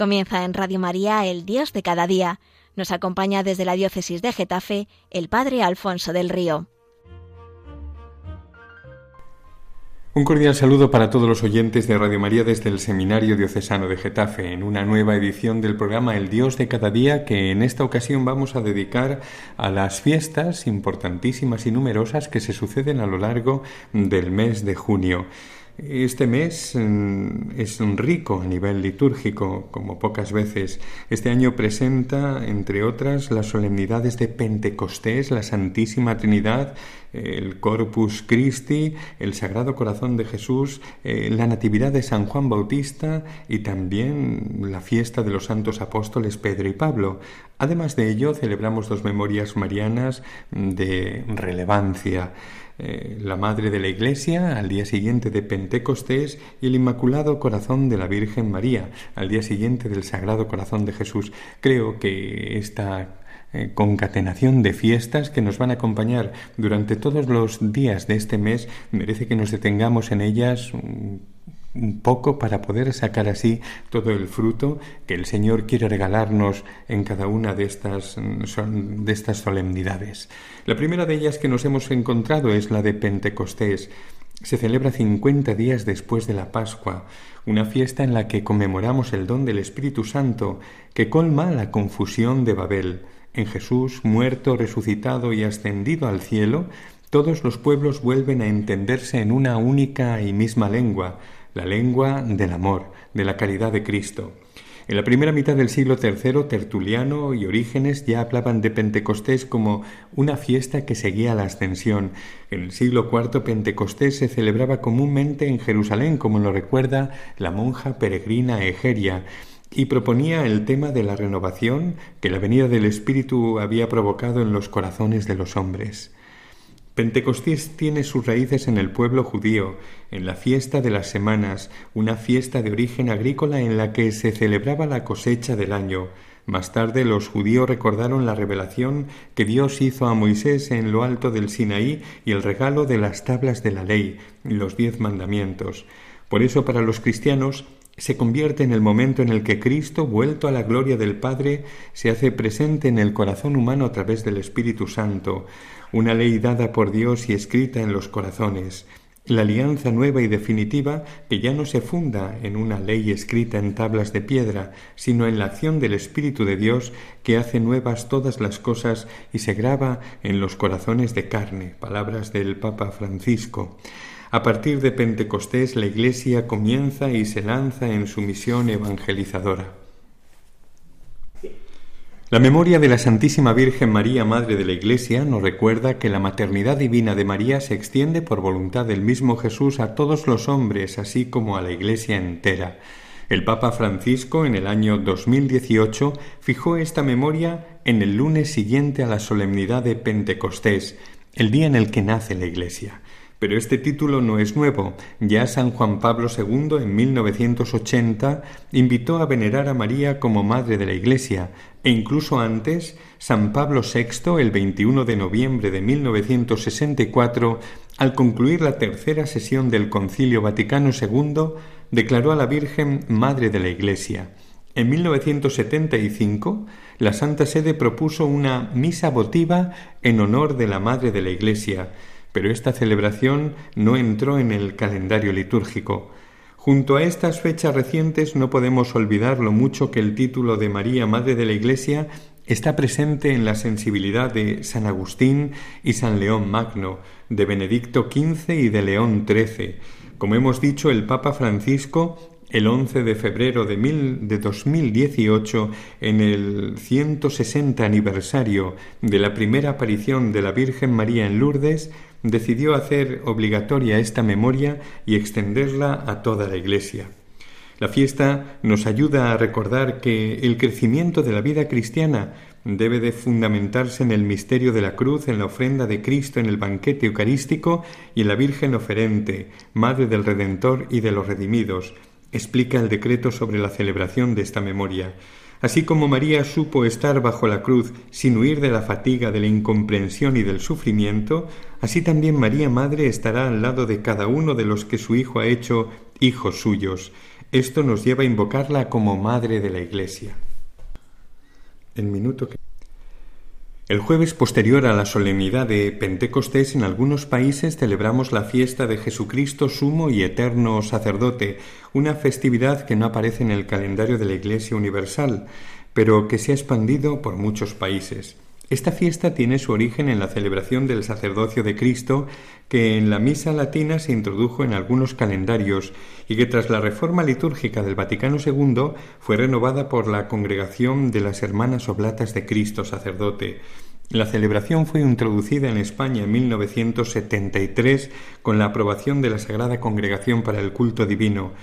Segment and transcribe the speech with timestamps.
[0.00, 2.40] Comienza en Radio María el Dios de cada día.
[2.74, 6.68] Nos acompaña desde la diócesis de Getafe el Padre Alfonso del Río.
[10.14, 13.98] Un cordial saludo para todos los oyentes de Radio María desde el Seminario Diocesano de
[13.98, 17.84] Getafe, en una nueva edición del programa El Dios de cada día que en esta
[17.84, 19.20] ocasión vamos a dedicar
[19.58, 24.74] a las fiestas importantísimas y numerosas que se suceden a lo largo del mes de
[24.74, 25.26] junio.
[25.82, 30.78] Este mes mm, es rico a nivel litúrgico, como pocas veces.
[31.08, 36.74] Este año presenta, entre otras, las solemnidades de Pentecostés, la Santísima Trinidad,
[37.14, 43.24] el Corpus Christi, el Sagrado Corazón de Jesús, eh, la Natividad de San Juan Bautista
[43.48, 47.20] y también la fiesta de los santos apóstoles Pedro y Pablo.
[47.56, 52.32] Además de ello, celebramos dos memorias marianas de relevancia.
[52.82, 57.90] Eh, la Madre de la Iglesia al día siguiente de Pentecostés y el Inmaculado Corazón
[57.90, 61.30] de la Virgen María al día siguiente del Sagrado Corazón de Jesús.
[61.60, 63.20] Creo que esta
[63.52, 68.38] eh, concatenación de fiestas que nos van a acompañar durante todos los días de este
[68.38, 70.72] mes merece que nos detengamos en ellas
[71.74, 77.04] un poco para poder sacar así todo el fruto que el Señor quiere regalarnos en
[77.04, 80.28] cada una de estas, de estas solemnidades.
[80.66, 83.90] La primera de ellas que nos hemos encontrado es la de Pentecostés.
[84.42, 87.04] Se celebra 50 días después de la Pascua,
[87.46, 90.60] una fiesta en la que conmemoramos el don del Espíritu Santo
[90.94, 93.02] que colma la confusión de Babel.
[93.32, 96.66] En Jesús, muerto, resucitado y ascendido al cielo,
[97.10, 101.18] todos los pueblos vuelven a entenderse en una única y misma lengua,
[101.54, 104.32] la lengua del amor, de la caridad de Cristo.
[104.90, 109.84] En la primera mitad del siglo III, Tertuliano y Orígenes ya hablaban de Pentecostés como
[110.16, 112.10] una fiesta que seguía la ascensión.
[112.50, 118.00] En el siglo IV, Pentecostés se celebraba comúnmente en Jerusalén, como lo recuerda la monja
[118.00, 119.24] peregrina Egeria,
[119.72, 124.52] y proponía el tema de la renovación que la venida del Espíritu había provocado en
[124.52, 126.12] los corazones de los hombres.
[127.00, 129.76] Pentecostés tiene sus raíces en el pueblo judío,
[130.10, 134.32] en la fiesta de las semanas, una fiesta de origen agrícola en la que se
[134.32, 136.08] celebraba la cosecha del año.
[136.44, 141.30] Más tarde los judíos recordaron la revelación que Dios hizo a Moisés en lo alto
[141.30, 145.86] del Sinaí y el regalo de las tablas de la ley, los diez mandamientos.
[146.28, 147.64] Por eso para los cristianos
[147.96, 151.64] se convierte en el momento en el que Cristo, vuelto a la gloria del Padre,
[151.92, 155.46] se hace presente en el corazón humano a través del Espíritu Santo,
[155.92, 158.86] una ley dada por Dios y escrita en los corazones,
[159.26, 163.74] la alianza nueva y definitiva que ya no se funda en una ley escrita en
[163.74, 166.92] tablas de piedra, sino en la acción del Espíritu de Dios
[167.22, 172.32] que hace nuevas todas las cosas y se graba en los corazones de carne, palabras
[172.32, 173.78] del Papa Francisco.
[174.32, 179.74] A partir de Pentecostés la Iglesia comienza y se lanza en su misión evangelizadora.
[182.30, 186.20] La memoria de la Santísima Virgen María, Madre de la Iglesia, nos recuerda que la
[186.20, 191.00] maternidad divina de María se extiende por voluntad del mismo Jesús a todos los hombres,
[191.00, 192.78] así como a la Iglesia entera.
[193.28, 199.08] El Papa Francisco, en el año 2018, fijó esta memoria en el lunes siguiente a
[199.08, 200.96] la solemnidad de Pentecostés,
[201.32, 203.00] el día en el que nace la Iglesia.
[203.40, 204.92] Pero este título no es nuevo.
[205.18, 210.84] Ya San Juan Pablo II en 1980 invitó a venerar a María como Madre de
[210.84, 211.50] la Iglesia,
[211.82, 217.60] e incluso antes, San Pablo VI, el 21 de noviembre de 1964,
[217.96, 221.54] al concluir la tercera sesión del Concilio Vaticano II,
[221.90, 224.34] declaró a la Virgen Madre de la Iglesia.
[224.74, 226.66] En 1975,
[226.98, 231.88] la Santa Sede propuso una misa votiva en honor de la Madre de la Iglesia,
[232.32, 236.10] pero esta celebración no entró en el calendario litúrgico.
[236.56, 241.06] Junto a estas fechas recientes no podemos olvidar lo mucho que el título de María,
[241.06, 242.08] Madre de la Iglesia,
[242.46, 246.98] está presente en la sensibilidad de San Agustín y San León Magno,
[247.28, 249.76] de Benedicto XV y de León XIII.
[250.18, 252.18] Como hemos dicho, el Papa Francisco
[252.50, 259.70] el 11 de febrero de, mil, de 2018, en el 160 aniversario de la primera
[259.70, 261.90] aparición de la Virgen María en Lourdes,
[262.22, 267.08] decidió hacer obligatoria esta memoria y extenderla a toda la Iglesia.
[267.78, 272.34] La fiesta nos ayuda a recordar que el crecimiento de la vida cristiana
[272.64, 276.46] debe de fundamentarse en el misterio de la cruz, en la ofrenda de Cristo, en
[276.46, 277.82] el banquete eucarístico
[278.14, 281.94] y en la Virgen oferente, Madre del Redentor y de los redimidos,
[282.32, 285.14] explica el decreto sobre la celebración de esta memoria.
[285.60, 289.46] Así como María supo estar bajo la cruz sin huir de la fatiga, de la
[289.46, 291.48] incomprensión y del sufrimiento,
[291.82, 295.38] así también María Madre estará al lado de cada uno de los que su Hijo
[295.40, 297.12] ha hecho hijos suyos.
[297.52, 300.34] Esto nos lleva a invocarla como Madre de la Iglesia.
[301.96, 302.56] Minuto que...
[303.90, 308.98] El jueves posterior a la solemnidad de Pentecostés en algunos países celebramos la fiesta de
[308.98, 311.58] Jesucristo sumo y eterno sacerdote,
[311.92, 315.46] una festividad que no aparece en el calendario de la Iglesia Universal,
[315.92, 318.36] pero que se ha expandido por muchos países.
[318.70, 322.28] Esta fiesta tiene su origen en la celebración del sacerdocio de Cristo,
[322.68, 325.92] que en la misa latina se introdujo en algunos calendarios
[326.28, 331.20] y que tras la reforma litúrgica del Vaticano II fue renovada por la Congregación de
[331.20, 333.60] las Hermanas Oblatas de Cristo sacerdote.
[334.08, 338.10] La celebración fue introducida en España en 1973
[338.42, 341.54] con la aprobación de la Sagrada Congregación para el Culto Divino.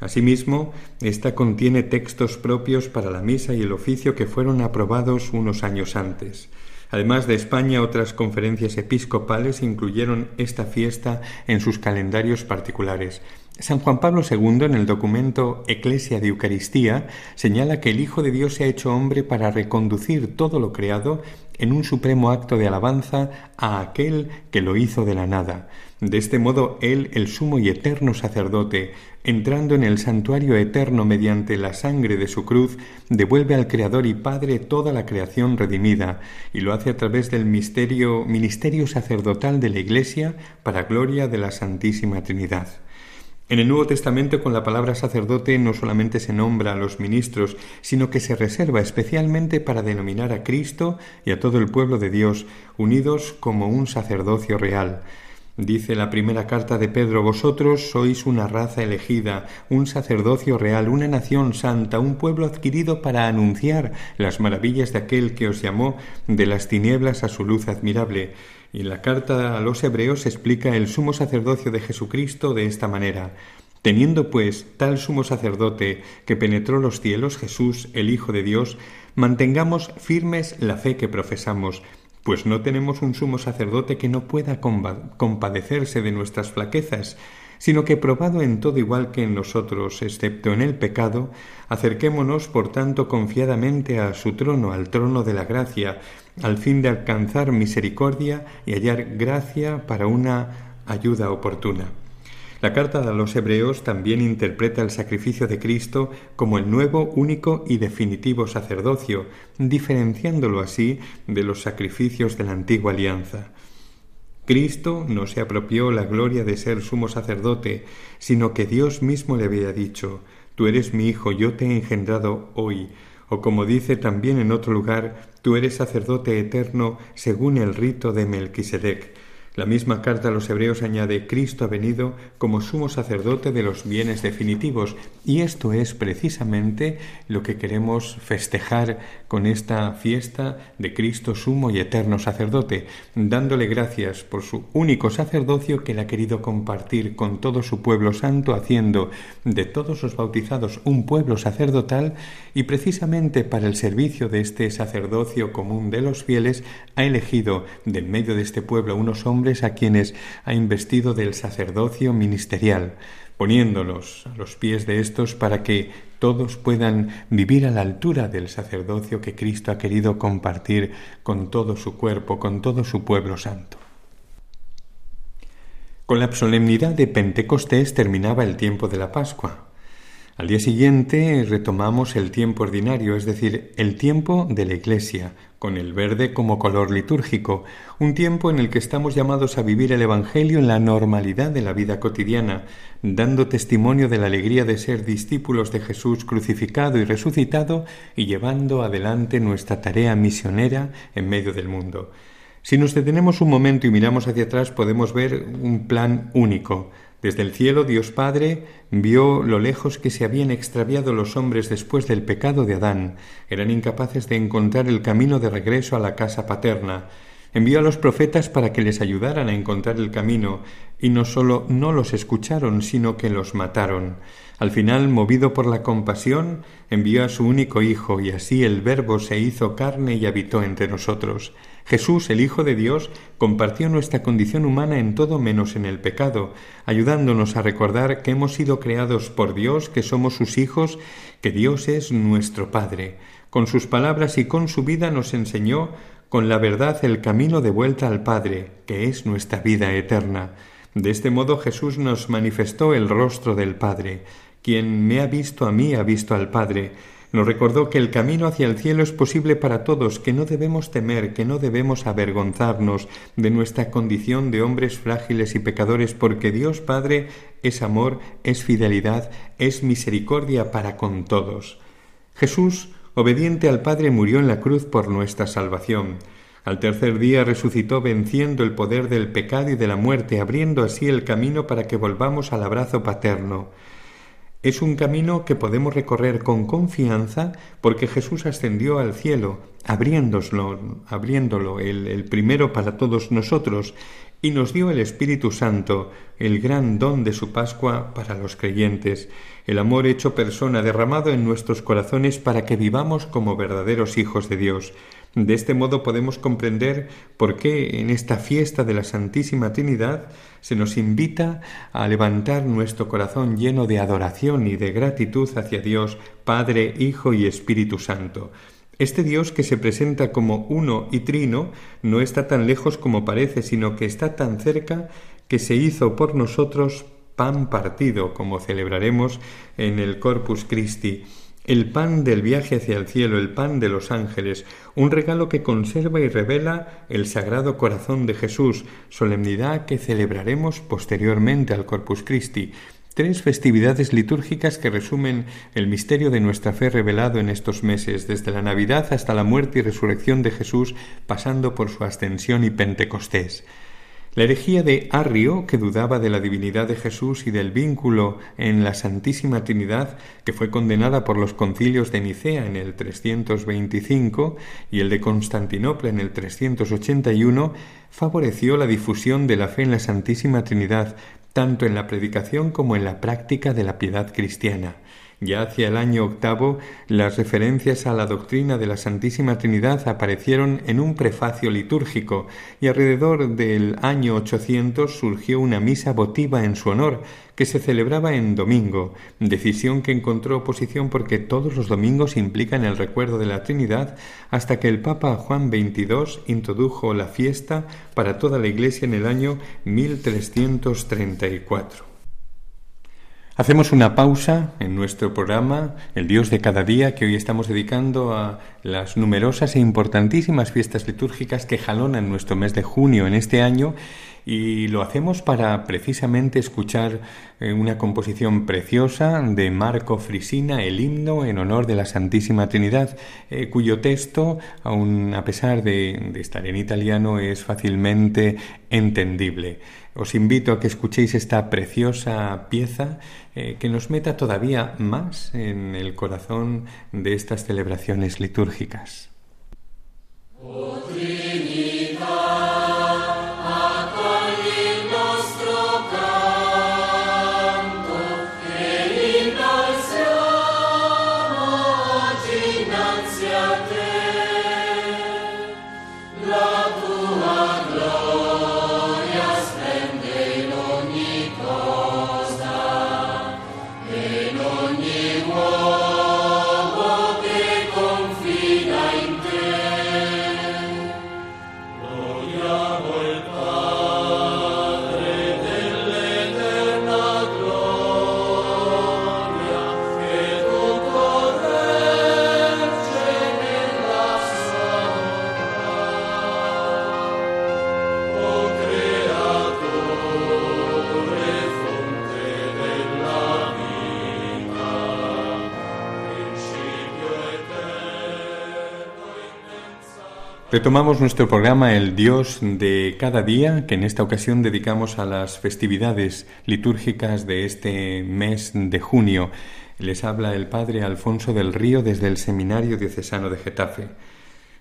[0.00, 5.62] Asimismo, esta contiene textos propios para la misa y el oficio que fueron aprobados unos
[5.62, 6.48] años antes.
[6.90, 13.22] Además de España, otras conferencias episcopales incluyeron esta fiesta en sus calendarios particulares.
[13.60, 18.30] San Juan Pablo II, en el documento Eclesia de Eucaristía, señala que el Hijo de
[18.30, 21.22] Dios se ha hecho hombre para reconducir todo lo creado
[21.58, 25.68] en un supremo acto de alabanza a aquel que lo hizo de la nada.
[26.00, 28.94] De este modo, Él, el sumo y eterno sacerdote,
[29.24, 32.78] entrando en el santuario eterno mediante la sangre de su cruz,
[33.08, 36.20] devuelve al Creador y Padre toda la creación redimida,
[36.52, 41.38] y lo hace a través del misterio, ministerio sacerdotal de la Iglesia para gloria de
[41.38, 42.68] la Santísima Trinidad.
[43.50, 47.56] En el Nuevo Testamento con la palabra sacerdote no solamente se nombra a los ministros,
[47.80, 52.10] sino que se reserva especialmente para denominar a Cristo y a todo el pueblo de
[52.10, 52.46] Dios,
[52.76, 55.02] unidos como un sacerdocio real.
[55.56, 61.08] Dice la primera carta de Pedro, vosotros sois una raza elegida, un sacerdocio real, una
[61.08, 66.46] nación santa, un pueblo adquirido para anunciar las maravillas de aquel que os llamó de
[66.46, 68.32] las tinieblas a su luz admirable.
[68.72, 73.34] Y la carta a los Hebreos explica el sumo sacerdocio de Jesucristo de esta manera.
[73.82, 78.78] Teniendo pues tal sumo sacerdote que penetró los cielos, Jesús, el Hijo de Dios,
[79.14, 81.82] mantengamos firmes la fe que profesamos,
[82.22, 87.16] pues no tenemos un sumo sacerdote que no pueda compadecerse de nuestras flaquezas,
[87.58, 91.30] sino que probado en todo igual que en nosotros, excepto en el pecado,
[91.68, 96.00] acerquémonos por tanto confiadamente a su trono, al trono de la gracia,
[96.42, 101.99] al fin de alcanzar misericordia y hallar gracia para una ayuda oportuna.
[102.60, 107.64] La carta de los Hebreos también interpreta el sacrificio de Cristo como el nuevo, único
[107.66, 109.24] y definitivo sacerdocio,
[109.56, 113.52] diferenciándolo así de los sacrificios de la antigua alianza.
[114.44, 117.84] Cristo no se apropió la gloria de ser sumo sacerdote,
[118.18, 120.20] sino que Dios mismo le había dicho,
[120.54, 122.88] Tú eres mi hijo, yo te he engendrado hoy,
[123.30, 128.26] o como dice también en otro lugar, Tú eres sacerdote eterno según el rito de
[128.26, 129.14] Melquisedec.
[129.56, 133.86] La misma carta a los hebreos añade Cristo ha venido como sumo sacerdote de los
[133.86, 136.98] bienes definitivos y esto es precisamente
[137.28, 144.22] lo que queremos festejar con esta fiesta de Cristo sumo y eterno sacerdote, dándole gracias
[144.22, 149.10] por su único sacerdocio que él ha querido compartir con todo su pueblo santo, haciendo
[149.44, 152.14] de todos los bautizados un pueblo sacerdotal.
[152.54, 156.64] Y precisamente para el servicio de este sacerdocio común de los fieles
[156.96, 159.26] ha elegido de en medio de este pueblo unos
[159.62, 162.94] a quienes ha investido del sacerdocio ministerial,
[163.36, 168.48] poniéndolos a los pies de estos para que todos puedan vivir a la altura del
[168.48, 170.92] sacerdocio que Cristo ha querido compartir
[171.22, 173.78] con todo su cuerpo, con todo su pueblo santo.
[176.04, 179.69] Con la solemnidad de Pentecostés terminaba el tiempo de la Pascua.
[180.36, 185.76] Al día siguiente retomamos el tiempo ordinario, es decir, el tiempo de la Iglesia, con
[185.76, 187.64] el verde como color litúrgico,
[187.98, 191.60] un tiempo en el que estamos llamados a vivir el Evangelio en la normalidad de
[191.60, 192.64] la vida cotidiana,
[193.02, 197.84] dando testimonio de la alegría de ser discípulos de Jesús crucificado y resucitado
[198.16, 202.12] y llevando adelante nuestra tarea misionera en medio del mundo.
[202.62, 206.90] Si nos detenemos un momento y miramos hacia atrás podemos ver un plan único,
[207.22, 212.06] desde el cielo Dios Padre vio lo lejos que se habían extraviado los hombres después
[212.06, 213.16] del pecado de Adán.
[213.48, 217.08] Eran incapaces de encontrar el camino de regreso a la casa paterna.
[217.52, 220.60] Envió a los profetas para que les ayudaran a encontrar el camino,
[220.98, 224.16] y no sólo no los escucharon, sino que los mataron.
[224.58, 229.18] Al final, movido por la compasión, envió a su único Hijo, y así el Verbo
[229.18, 231.52] se hizo carne y habitó entre nosotros.
[231.90, 236.54] Jesús, el Hijo de Dios, compartió nuestra condición humana en todo menos en el pecado,
[236.86, 241.00] ayudándonos a recordar que hemos sido creados por Dios, que somos sus hijos,
[241.40, 243.16] que Dios es nuestro Padre.
[243.50, 245.90] Con sus palabras y con su vida nos enseñó
[246.28, 250.52] con la verdad el camino de vuelta al Padre, que es nuestra vida eterna.
[250.94, 254.22] De este modo Jesús nos manifestó el rostro del Padre.
[254.62, 256.92] Quien me ha visto a mí ha visto al Padre.
[257.32, 260.90] Nos recordó que el camino hacia el cielo es posible para todos, que no debemos
[260.90, 263.06] temer, que no debemos avergonzarnos
[263.36, 267.28] de nuestra condición de hombres frágiles y pecadores, porque Dios Padre
[267.62, 271.78] es amor, es fidelidad, es misericordia para con todos.
[272.34, 276.16] Jesús, obediente al Padre, murió en la cruz por nuestra salvación.
[276.64, 281.06] Al tercer día resucitó venciendo el poder del pecado y de la muerte, abriendo así
[281.06, 283.68] el camino para que volvamos al abrazo paterno.
[284.62, 291.80] Es un camino que podemos recorrer con confianza porque Jesús ascendió al cielo, abriéndoslo, abriéndolo,
[291.80, 293.94] el, el primero para todos nosotros,
[294.42, 299.30] y nos dio el Espíritu Santo, el gran don de su Pascua para los creyentes,
[299.66, 304.58] el amor hecho persona derramado en nuestros corazones para que vivamos como verdaderos hijos de
[304.58, 304.92] Dios.
[305.34, 310.28] De este modo podemos comprender por qué en esta fiesta de la Santísima Trinidad
[310.60, 311.60] se nos invita
[311.92, 317.46] a levantar nuestro corazón lleno de adoración y de gratitud hacia Dios, Padre, Hijo y
[317.46, 318.52] Espíritu Santo.
[318.98, 323.62] Este Dios que se presenta como uno y trino no está tan lejos como parece,
[323.62, 325.08] sino que está tan cerca
[325.48, 329.40] que se hizo por nosotros pan partido, como celebraremos
[329.78, 331.24] en el Corpus Christi
[331.64, 334.64] el pan del viaje hacia el cielo, el pan de los ángeles,
[334.94, 341.74] un regalo que conserva y revela el Sagrado Corazón de Jesús, solemnidad que celebraremos posteriormente
[341.74, 342.72] al Corpus Christi,
[343.14, 348.52] tres festividades litúrgicas que resumen el misterio de nuestra fe revelado en estos meses, desde
[348.52, 350.94] la Navidad hasta la muerte y resurrección de Jesús,
[351.26, 353.64] pasando por su ascensión y Pentecostés.
[354.36, 358.84] La herejía de Arrio, que dudaba de la divinidad de Jesús y del vínculo en
[358.84, 364.56] la Santísima Trinidad, que fue condenada por los concilios de Nicea en el 325
[364.92, 367.74] y el de Constantinopla en el 381,
[368.08, 371.16] favoreció la difusión de la fe en la Santísima Trinidad,
[371.52, 374.94] tanto en la predicación como en la práctica de la piedad cristiana.
[375.42, 380.82] Ya hacia el año octavo, las referencias a la doctrina de la Santísima Trinidad aparecieron
[380.86, 382.46] en un prefacio litúrgico
[382.78, 387.22] y alrededor del año 800 surgió una misa votiva en su honor,
[387.54, 392.98] que se celebraba en domingo, decisión que encontró oposición porque todos los domingos implican el
[392.98, 394.18] recuerdo de la Trinidad
[394.50, 399.26] hasta que el Papa Juan XXII introdujo la fiesta para toda la Iglesia en el
[399.26, 402.09] año 1334.
[403.56, 408.32] Hacemos una pausa en nuestro programa El Dios de cada día que hoy estamos dedicando
[408.34, 413.60] a las numerosas e importantísimas fiestas litúrgicas que jalonan nuestro mes de junio en este
[413.60, 413.94] año
[414.46, 417.20] y lo hacemos para precisamente escuchar
[417.60, 423.16] eh, una composición preciosa de Marco Frisina, el himno en honor de la Santísima Trinidad,
[423.50, 428.56] eh, cuyo texto, aun a pesar de, estar en italiano, es fácilmente
[428.88, 429.80] entendible.
[430.14, 433.20] Os invito a que escuchéis esta preciosa pieza
[433.54, 439.30] eh, que nos meta todavía más en el corazón de estas celebraciones litúrgicas.
[500.72, 505.58] Retomamos nuestro programa El Dios de cada día, que en esta ocasión dedicamos a las
[505.58, 509.50] festividades litúrgicas de este mes de junio.
[509.98, 514.10] Les habla el Padre Alfonso del Río desde el Seminario Diocesano de Getafe.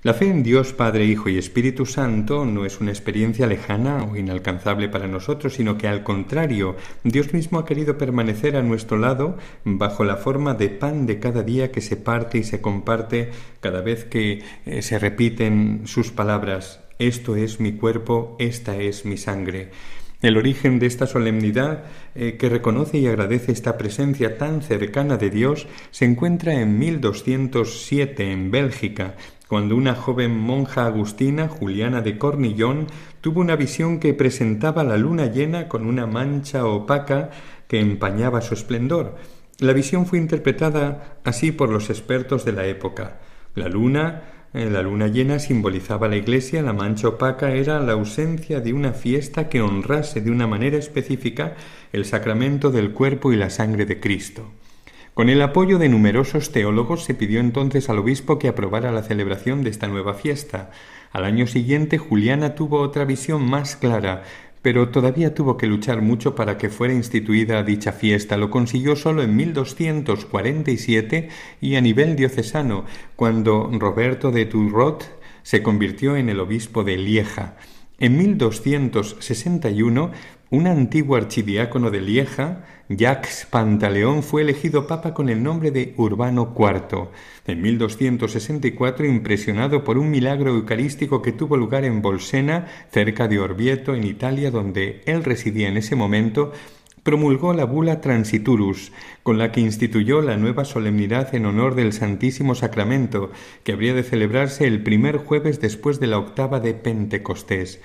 [0.02, 4.16] La fe en Dios Padre, Hijo y Espíritu Santo no es una experiencia lejana o
[4.16, 9.38] inalcanzable para nosotros, sino que al contrario, Dios mismo ha querido permanecer a nuestro lado
[9.66, 13.82] bajo la forma de pan de cada día que se parte y se comparte cada
[13.82, 19.72] vez que eh, se repiten sus palabras, esto es mi cuerpo, esta es mi sangre.
[20.22, 25.30] El origen de esta solemnidad, eh, que reconoce y agradece esta presencia tan cercana de
[25.30, 29.16] Dios, se encuentra en 1207 en Bélgica,
[29.48, 32.88] cuando una joven monja agustina, Juliana de Cornillón,
[33.22, 37.32] tuvo una visión que presentaba la luna llena con una mancha opaca
[37.68, 39.16] que empañaba su esplendor.
[39.58, 43.20] La visión fue interpretada así por los expertos de la época.
[43.56, 48.74] La luna, la luna llena simbolizaba la iglesia, la mancha opaca era la ausencia de
[48.74, 51.56] una fiesta que honrase de una manera específica
[51.94, 54.50] el sacramento del cuerpo y la sangre de Cristo.
[55.14, 59.64] Con el apoyo de numerosos teólogos se pidió entonces al obispo que aprobara la celebración
[59.64, 60.72] de esta nueva fiesta.
[61.12, 64.24] Al año siguiente Juliana tuvo otra visión más clara,
[64.62, 68.38] pero todavía tuvo que luchar mucho para que fuera instituida dicha fiesta.
[68.38, 71.30] Lo consiguió solo en 1247
[71.62, 72.86] y a nivel diocesano,
[73.16, 77.56] cuando Roberto de Turrot se convirtió en el obispo de Lieja.
[78.02, 80.12] En 1261,
[80.52, 86.56] un antiguo archidiácono de Lieja, Jacques Pantaleón, fue elegido papa con el nombre de Urbano
[86.58, 87.10] IV.
[87.46, 93.94] En 1264, impresionado por un milagro eucarístico que tuvo lugar en Bolsena, cerca de Orvieto,
[93.94, 96.54] en Italia, donde él residía en ese momento,
[97.10, 98.92] promulgó la bula Transiturus,
[99.24, 103.32] con la que instituyó la nueva solemnidad en honor del Santísimo Sacramento,
[103.64, 107.82] que habría de celebrarse el primer jueves después de la octava de Pentecostés.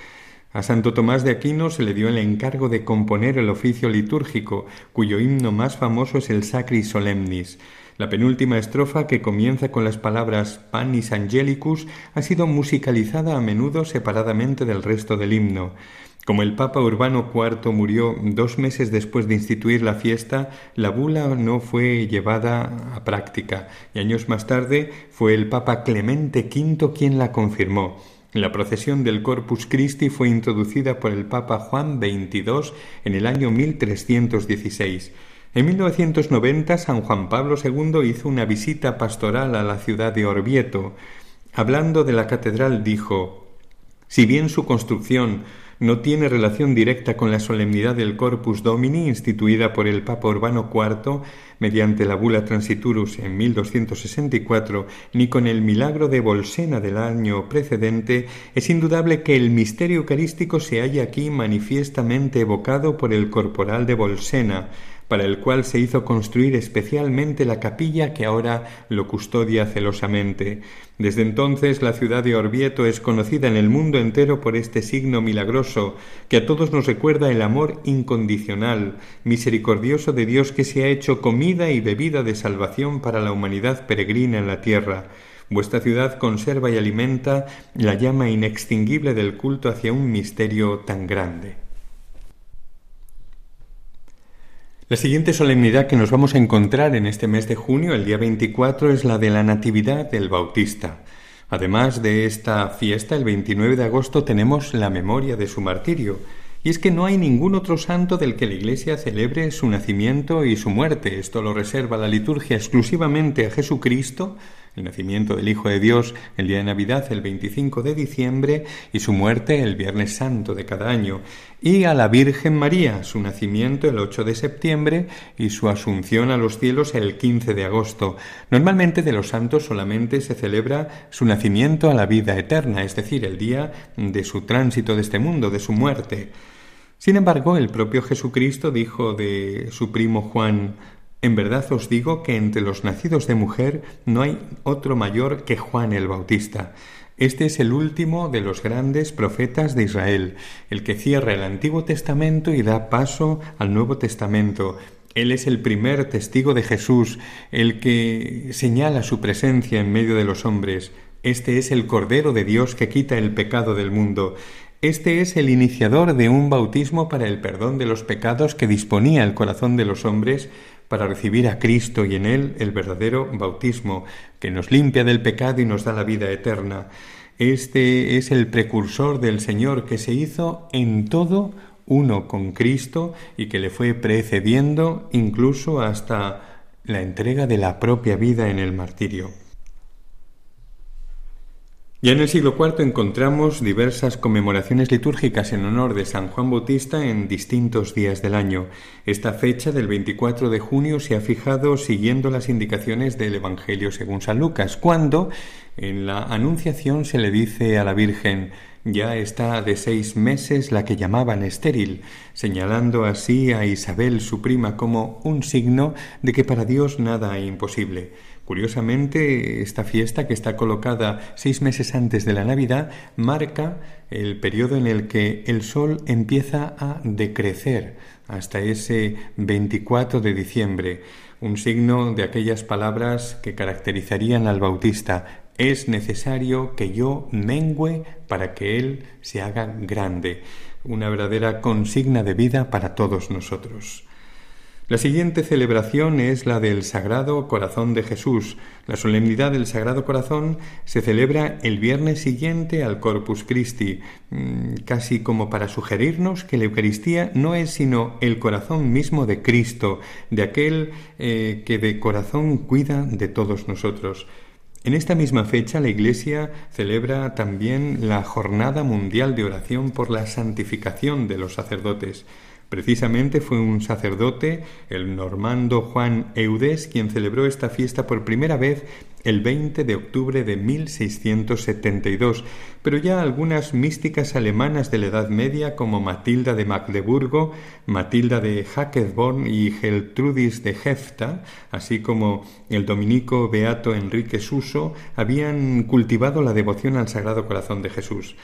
[0.52, 4.66] A Santo Tomás de Aquino se le dio el encargo de componer el oficio litúrgico,
[4.92, 7.58] cuyo himno más famoso es el Sacri Solemnis.
[7.96, 13.84] La penúltima estrofa, que comienza con las palabras Panis Angelicus, ha sido musicalizada a menudo
[13.84, 15.74] separadamente del resto del himno.
[16.24, 21.28] Como el Papa Urbano IV murió dos meses después de instituir la fiesta, la bula
[21.36, 27.18] no fue llevada a práctica y años más tarde fue el Papa Clemente V quien
[27.18, 28.02] la confirmó.
[28.32, 32.72] La procesión del Corpus Christi fue introducida por el Papa Juan XXII
[33.04, 35.12] en el año 1316.
[35.56, 40.94] En 1990 San Juan Pablo II hizo una visita pastoral a la ciudad de Orvieto.
[41.52, 43.46] Hablando de la catedral dijo
[44.08, 45.44] Si bien su construcción
[45.78, 50.70] no tiene relación directa con la solemnidad del Corpus Domini instituida por el Papa Urbano
[50.74, 51.22] IV
[51.60, 58.26] mediante la Bula Transiturus en 1264, ni con el milagro de Bolsena del año precedente,
[58.56, 63.94] es indudable que el misterio eucarístico se halla aquí manifiestamente evocado por el corporal de
[63.94, 64.70] Bolsena,
[65.08, 70.62] para el cual se hizo construir especialmente la capilla que ahora lo custodia celosamente.
[70.98, 75.20] Desde entonces la ciudad de Orvieto es conocida en el mundo entero por este signo
[75.20, 75.96] milagroso
[76.28, 81.20] que a todos nos recuerda el amor incondicional, misericordioso de Dios que se ha hecho
[81.20, 85.08] comida y bebida de salvación para la humanidad peregrina en la tierra.
[85.50, 91.63] Vuestra ciudad conserva y alimenta la llama inextinguible del culto hacia un misterio tan grande.
[94.86, 98.18] La siguiente solemnidad que nos vamos a encontrar en este mes de junio, el día
[98.18, 100.98] 24, es la de la Natividad del Bautista.
[101.48, 106.18] Además de esta fiesta, el 29 de agosto tenemos la memoria de su martirio.
[106.62, 110.44] Y es que no hay ningún otro santo del que la Iglesia celebre su nacimiento
[110.44, 111.18] y su muerte.
[111.18, 114.36] Esto lo reserva la liturgia exclusivamente a Jesucristo,
[114.76, 119.00] el nacimiento del Hijo de Dios el día de Navidad, el 25 de diciembre, y
[119.00, 121.20] su muerte el Viernes Santo de cada año,
[121.60, 125.06] y a la Virgen María, su nacimiento el 8 de septiembre
[125.38, 128.16] y su asunción a los cielos el 15 de agosto.
[128.50, 133.24] Normalmente de los santos solamente se celebra su nacimiento a la vida eterna, es decir,
[133.24, 136.30] el día de su tránsito de este mundo, de su muerte.
[136.98, 140.76] Sin embargo, el propio Jesucristo dijo de su primo Juan
[141.24, 145.56] en verdad os digo que entre los nacidos de mujer no hay otro mayor que
[145.56, 146.74] Juan el Bautista.
[147.16, 150.36] Este es el último de los grandes profetas de Israel,
[150.68, 154.76] el que cierra el Antiguo Testamento y da paso al Nuevo Testamento.
[155.14, 157.18] Él es el primer testigo de Jesús,
[157.52, 160.92] el que señala su presencia en medio de los hombres.
[161.22, 164.34] Este es el Cordero de Dios que quita el pecado del mundo.
[164.84, 169.24] Este es el iniciador de un bautismo para el perdón de los pecados que disponía
[169.24, 170.50] el corazón de los hombres
[170.94, 174.04] para recibir a Cristo y en Él el verdadero bautismo,
[174.38, 176.86] que nos limpia del pecado y nos da la vida eterna.
[177.36, 181.52] Este es el precursor del Señor que se hizo en todo
[181.86, 188.14] uno con Cristo y que le fue precediendo incluso hasta la entrega de la propia
[188.14, 189.32] vida en el martirio.
[192.04, 197.02] Ya en el siglo IV encontramos diversas conmemoraciones litúrgicas en honor de San Juan Bautista
[197.02, 198.66] en distintos días del año.
[199.06, 204.20] Esta fecha del 24 de junio se ha fijado siguiendo las indicaciones del Evangelio según
[204.20, 205.30] San Lucas, cuando
[205.78, 208.52] en la Anunciación se le dice a la Virgen
[208.84, 212.02] ya está de seis meses la que llamaban estéril,
[212.34, 217.48] señalando así a Isabel su prima como un signo de que para Dios nada es
[217.48, 218.12] imposible.
[218.44, 223.80] Curiosamente, esta fiesta, que está colocada seis meses antes de la Navidad, marca
[224.10, 227.96] el periodo en el que el sol empieza a decrecer
[228.28, 231.02] hasta ese 24 de diciembre,
[231.40, 235.44] un signo de aquellas palabras que caracterizarían al Bautista.
[235.56, 240.42] Es necesario que yo mengüe para que Él se haga grande,
[240.84, 244.04] una verdadera consigna de vida para todos nosotros.
[244.86, 248.58] La siguiente celebración es la del Sagrado Corazón de Jesús.
[248.86, 255.20] La solemnidad del Sagrado Corazón se celebra el viernes siguiente al Corpus Christi, mm, casi
[255.20, 260.42] como para sugerirnos que la Eucaristía no es sino el corazón mismo de Cristo, de
[260.42, 264.26] aquel eh, que de corazón cuida de todos nosotros.
[264.84, 270.26] En esta misma fecha la Iglesia celebra también la Jornada Mundial de Oración por la
[270.26, 272.26] Santificación de los Sacerdotes.
[272.74, 278.82] Precisamente fue un sacerdote, el normando Juan Eudes, quien celebró esta fiesta por primera vez
[279.22, 282.42] el 20 de octubre de 1672,
[282.82, 287.52] pero ya algunas místicas alemanas de la Edad Media como Matilda de Magdeburgo,
[287.86, 295.84] Matilda de Hackeborn y Geltrudis de Hefta, así como el dominico beato Enrique Suso, habían
[295.84, 298.34] cultivado la devoción al Sagrado Corazón de Jesús.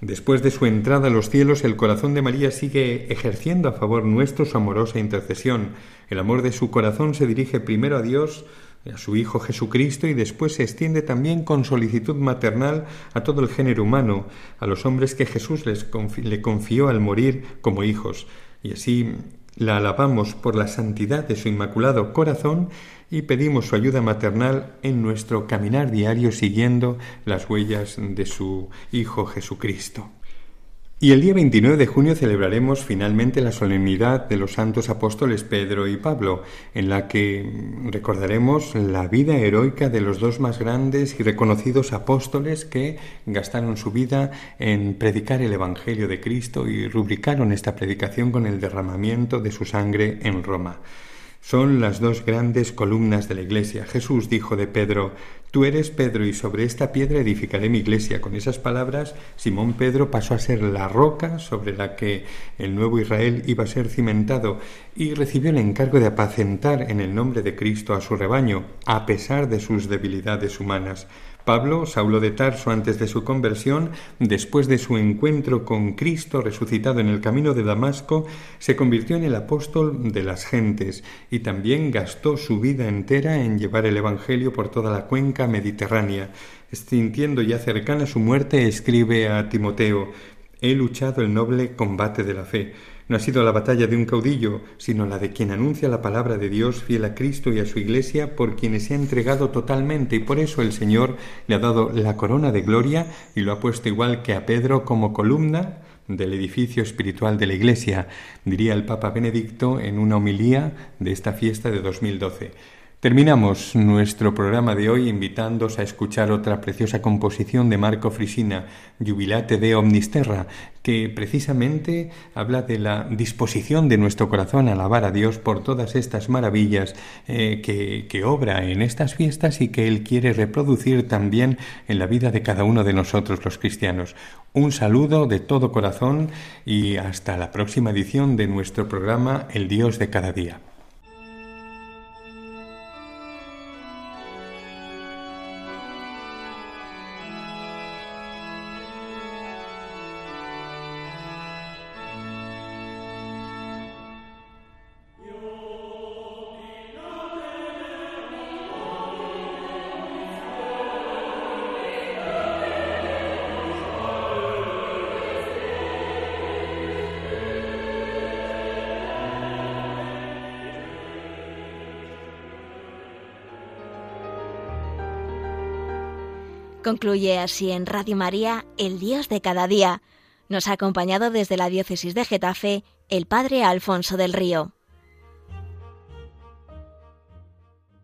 [0.00, 4.04] Después de su entrada a los cielos, el corazón de María sigue ejerciendo a favor
[4.04, 5.70] nuestro su amorosa intercesión.
[6.10, 8.44] El amor de su corazón se dirige primero a Dios
[8.90, 13.48] a su Hijo Jesucristo y después se extiende también con solicitud maternal a todo el
[13.48, 14.26] género humano,
[14.58, 18.26] a los hombres que Jesús les le confió al morir como hijos.
[18.62, 19.14] Y así
[19.54, 22.70] la alabamos por la santidad de su inmaculado corazón
[23.12, 26.96] y pedimos su ayuda maternal en nuestro caminar diario siguiendo
[27.26, 30.08] las huellas de su Hijo Jesucristo.
[30.98, 35.86] Y el día 29 de junio celebraremos finalmente la solemnidad de los santos apóstoles Pedro
[35.88, 37.44] y Pablo, en la que
[37.90, 42.96] recordaremos la vida heroica de los dos más grandes y reconocidos apóstoles que
[43.26, 48.58] gastaron su vida en predicar el Evangelio de Cristo y rubricaron esta predicación con el
[48.58, 50.78] derramamiento de su sangre en Roma.
[51.44, 53.84] Son las dos grandes columnas de la iglesia.
[53.84, 55.12] Jesús dijo de Pedro,
[55.50, 58.22] Tú eres Pedro y sobre esta piedra edificaré mi iglesia.
[58.22, 62.24] Con esas palabras, Simón Pedro pasó a ser la roca sobre la que
[62.58, 64.60] el nuevo Israel iba a ser cimentado
[64.96, 69.04] y recibió el encargo de apacentar en el nombre de Cristo a su rebaño, a
[69.04, 71.06] pesar de sus debilidades humanas.
[71.44, 77.00] Pablo, Saulo de Tarso antes de su conversión, después de su encuentro con Cristo resucitado
[77.00, 78.26] en el camino de Damasco,
[78.58, 83.58] se convirtió en el apóstol de las gentes y también gastó su vida entera en
[83.58, 86.30] llevar el Evangelio por toda la cuenca mediterránea.
[86.70, 90.12] Sintiendo ya cercana su muerte, escribe a Timoteo
[90.60, 92.72] He luchado el noble combate de la fe
[93.12, 96.38] no ha sido la batalla de un caudillo, sino la de quien anuncia la palabra
[96.38, 100.16] de Dios fiel a Cristo y a su Iglesia, por quienes se ha entregado totalmente,
[100.16, 103.60] y por eso el Señor le ha dado la corona de gloria y lo ha
[103.60, 108.08] puesto igual que a Pedro como columna del edificio espiritual de la Iglesia,
[108.46, 112.52] diría el Papa Benedicto en una homilía de esta fiesta de 2012.
[113.02, 118.66] Terminamos nuestro programa de hoy invitándos a escuchar otra preciosa composición de Marco Frisina,
[119.04, 120.46] Jubilate de Omnisterra,
[120.82, 125.96] que precisamente habla de la disposición de nuestro corazón a alabar a Dios por todas
[125.96, 126.94] estas maravillas
[127.26, 132.06] eh, que, que obra en estas fiestas y que Él quiere reproducir también en la
[132.06, 134.14] vida de cada uno de nosotros los cristianos.
[134.52, 136.30] Un saludo de todo corazón
[136.64, 140.60] y hasta la próxima edición de nuestro programa El Dios de cada día.
[176.92, 180.02] Concluye así en Radio María, el Dios de cada día.
[180.50, 184.74] Nos ha acompañado desde la diócesis de Getafe el Padre Alfonso del Río.